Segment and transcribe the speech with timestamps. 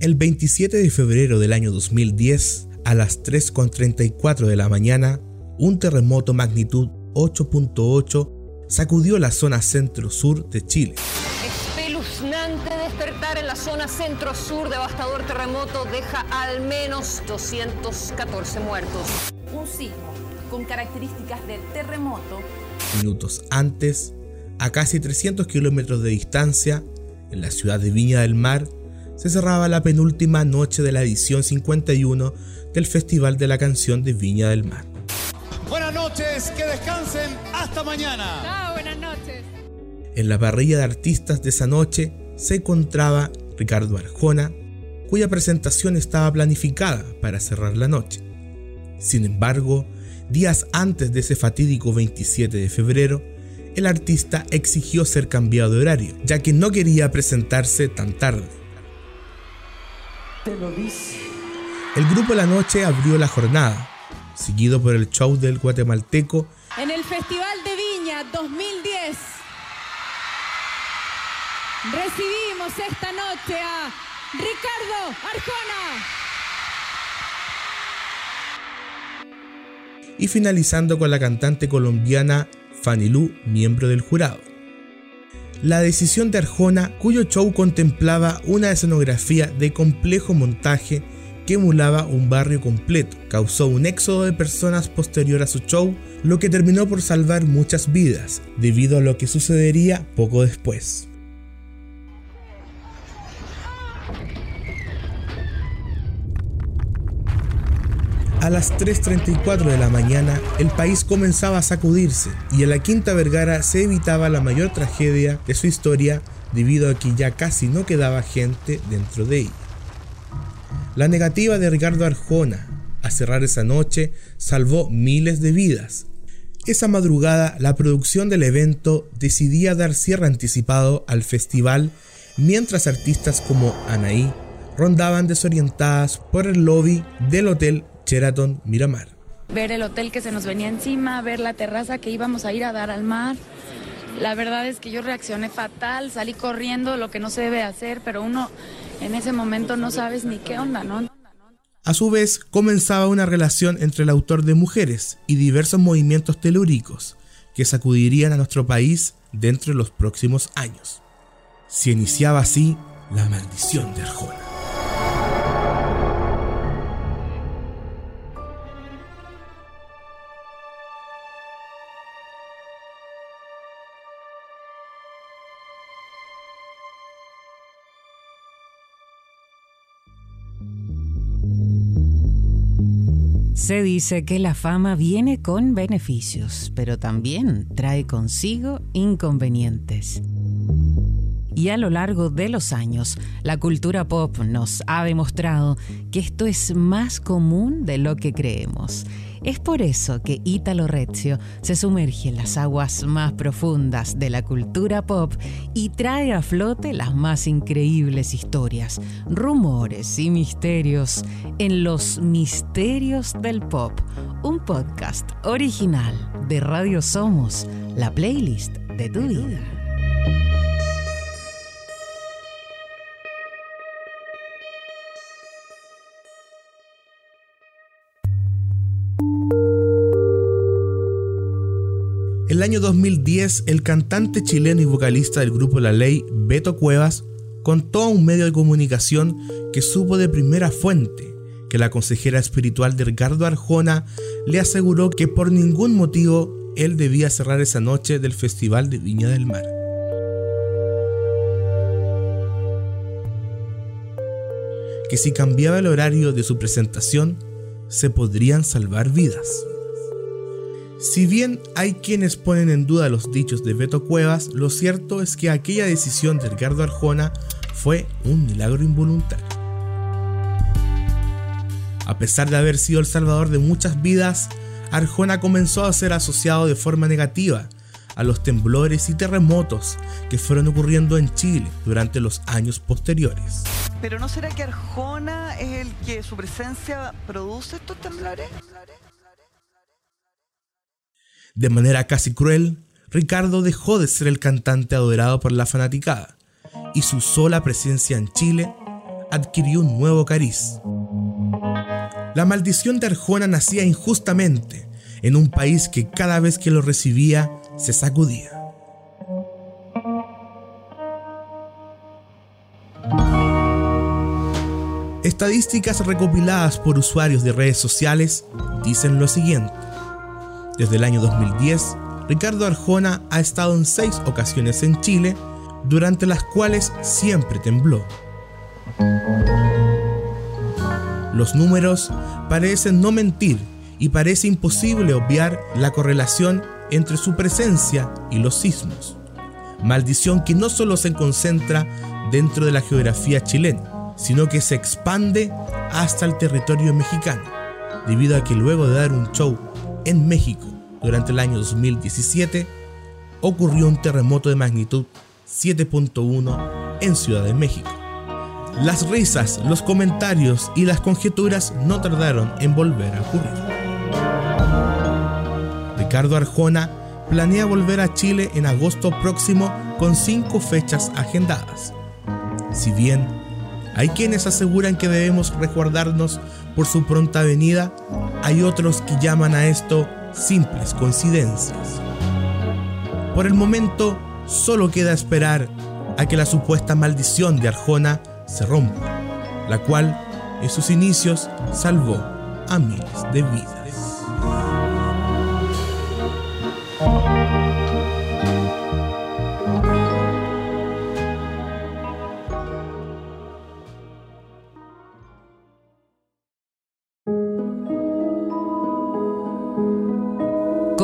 [0.00, 5.20] El 27 de febrero del año 2010, a las 3.34 de la mañana,
[5.58, 10.94] un terremoto magnitud 8.8 sacudió la zona centro-sur de Chile.
[11.44, 19.08] Espeluznante despertar en la zona centro-sur, devastador terremoto deja al menos 214 muertos.
[19.52, 20.14] Un sismo
[20.48, 22.38] con características de terremoto.
[22.98, 24.14] Minutos antes,
[24.60, 26.84] a casi 300 kilómetros de distancia,
[27.32, 28.68] en la ciudad de Viña del Mar,
[29.18, 32.32] se cerraba la penúltima noche de la edición 51
[32.72, 34.84] del Festival de la Canción de Viña del Mar.
[35.68, 38.40] Buenas noches, que descansen hasta mañana.
[38.44, 39.42] Chao, buenas noches.
[40.14, 44.52] En la parrilla de artistas de esa noche se encontraba Ricardo Arjona,
[45.10, 48.22] cuya presentación estaba planificada para cerrar la noche.
[49.00, 49.84] Sin embargo,
[50.30, 53.20] días antes de ese fatídico 27 de febrero,
[53.74, 58.46] el artista exigió ser cambiado de horario, ya que no quería presentarse tan tarde.
[61.96, 63.88] El grupo La Noche abrió la jornada,
[64.34, 66.46] seguido por el show del guatemalteco
[66.78, 69.16] En el Festival de Viña 2010
[71.92, 73.90] recibimos esta noche a
[74.32, 76.04] Ricardo Arjona.
[80.18, 82.48] y finalizando con la cantante colombiana
[82.82, 84.47] Fanny Lu, miembro del jurado.
[85.62, 91.02] La decisión de Arjona, cuyo show contemplaba una escenografía de complejo montaje
[91.46, 96.38] que emulaba un barrio completo, causó un éxodo de personas posterior a su show, lo
[96.38, 101.08] que terminó por salvar muchas vidas, debido a lo que sucedería poco después.
[108.48, 113.12] A las 3.34 de la mañana, el país comenzaba a sacudirse y en la Quinta
[113.12, 116.22] Vergara se evitaba la mayor tragedia de su historia
[116.54, 119.52] debido a que ya casi no quedaba gente dentro de ella.
[120.96, 126.06] La negativa de Ricardo Arjona a cerrar esa noche salvó miles de vidas.
[126.64, 131.90] Esa madrugada, la producción del evento decidía dar cierre anticipado al festival
[132.38, 134.32] mientras artistas como Anaí
[134.78, 139.08] rondaban desorientadas por el lobby del hotel Sheraton Miramar.
[139.52, 142.64] ver el hotel que se nos venía encima, ver la terraza que íbamos a ir
[142.64, 143.36] a dar al mar.
[144.18, 148.00] La verdad es que yo reaccioné fatal, salí corriendo, lo que no se debe hacer,
[148.02, 148.50] pero uno
[149.02, 151.06] en ese momento no sabes ni qué onda, ¿no?
[151.84, 157.16] A su vez, comenzaba una relación entre el autor de Mujeres y diversos movimientos telúricos
[157.54, 161.02] que sacudirían a nuestro país dentro de los próximos años.
[161.68, 162.76] Se iniciaba así
[163.14, 164.47] la maldición de Arjona.
[183.58, 190.22] Se dice que la fama viene con beneficios, pero también trae consigo inconvenientes.
[191.56, 195.76] Y a lo largo de los años, la cultura pop nos ha demostrado
[196.12, 199.04] que esto es más común de lo que creemos.
[199.42, 204.42] Es por eso que Italo Rezio se sumerge en las aguas más profundas de la
[204.42, 205.34] cultura pop
[205.74, 211.24] y trae a flote las más increíbles historias, rumores y misterios
[211.58, 213.92] en Los Misterios del Pop,
[214.42, 216.14] un podcast original
[216.48, 217.66] de Radio Somos,
[217.96, 219.77] la playlist de tu vida.
[232.48, 237.24] En el año 2010, el cantante chileno y vocalista del grupo La Ley, Beto Cuevas,
[237.62, 239.36] contó a un medio de comunicación
[239.70, 241.34] que supo de primera fuente
[241.68, 244.06] que la consejera espiritual de Ricardo Arjona
[244.46, 249.28] le aseguró que por ningún motivo él debía cerrar esa noche del Festival de Viña
[249.28, 249.64] del Mar.
[255.10, 257.36] Que si cambiaba el horario de su presentación,
[257.88, 259.67] se podrían salvar vidas.
[260.98, 265.36] Si bien hay quienes ponen en duda los dichos de Beto Cuevas, lo cierto es
[265.36, 267.32] que aquella decisión de Ricardo Arjona
[267.72, 269.46] fue un milagro involuntario.
[272.04, 274.48] A pesar de haber sido el salvador de muchas vidas,
[274.90, 277.68] Arjona comenzó a ser asociado de forma negativa
[278.16, 279.98] a los temblores y terremotos
[280.28, 283.62] que fueron ocurriendo en Chile durante los años posteriores.
[284.00, 288.48] Pero ¿no será que Arjona es el que su presencia produce estos temblores?
[291.58, 292.78] De manera casi cruel,
[293.10, 296.38] Ricardo dejó de ser el cantante adorado por la fanaticada
[296.94, 298.72] y su sola presencia en Chile
[299.32, 300.78] adquirió un nuevo cariz.
[302.36, 304.88] La maldición de Arjona nacía injustamente
[305.20, 308.52] en un país que cada vez que lo recibía se sacudía.
[315.24, 318.44] Estadísticas recopiladas por usuarios de redes sociales
[318.84, 319.87] dicen lo siguiente.
[320.78, 321.96] Desde el año 2010,
[322.28, 325.36] Ricardo Arjona ha estado en seis ocasiones en Chile,
[325.82, 328.04] durante las cuales siempre tembló.
[331.34, 332.12] Los números
[332.48, 333.58] parecen no mentir
[333.98, 339.16] y parece imposible obviar la correlación entre su presencia y los sismos.
[339.82, 341.88] Maldición que no solo se concentra
[342.30, 345.52] dentro de la geografía chilena, sino que se expande
[345.90, 347.42] hasta el territorio mexicano,
[348.06, 349.58] debido a que luego de dar un show
[350.08, 350.64] en México
[351.02, 352.66] durante el año 2017,
[353.42, 355.04] ocurrió un terremoto de magnitud
[355.46, 357.90] 7.1 en Ciudad de México.
[358.82, 363.50] Las risas, los comentarios y las conjeturas no tardaron en volver a ocurrir.
[365.98, 366.90] Ricardo Arjona
[367.28, 371.92] planea volver a Chile en agosto próximo con cinco fechas agendadas.
[372.72, 373.37] Si bien
[373.98, 376.38] hay quienes aseguran que debemos resguardarnos
[376.76, 377.92] por su pronta venida,
[378.44, 382.00] hay otros que llaman a esto simples coincidencias.
[383.34, 384.16] Por el momento,
[384.46, 385.68] solo queda esperar
[386.16, 389.20] a que la supuesta maldición de Arjona se rompa,
[389.68, 390.16] la cual
[390.62, 392.24] en sus inicios salvó
[392.68, 393.77] a miles de vidas.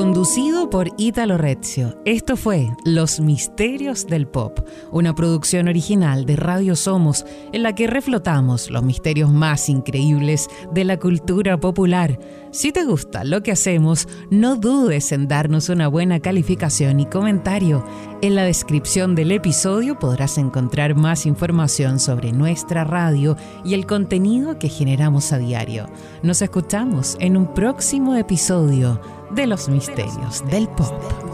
[0.04, 4.60] Conducido por Italo Rezio, esto fue Los Misterios del Pop,
[4.92, 7.24] una producción original de Radio Somos
[7.54, 12.18] en la que reflotamos los misterios más increíbles de la cultura popular.
[12.52, 17.82] Si te gusta lo que hacemos, no dudes en darnos una buena calificación y comentario.
[18.20, 24.58] En la descripción del episodio podrás encontrar más información sobre nuestra radio y el contenido
[24.58, 25.88] que generamos a diario.
[26.22, 29.00] Nos escuchamos en un próximo episodio
[29.34, 31.33] de los misterios del pop.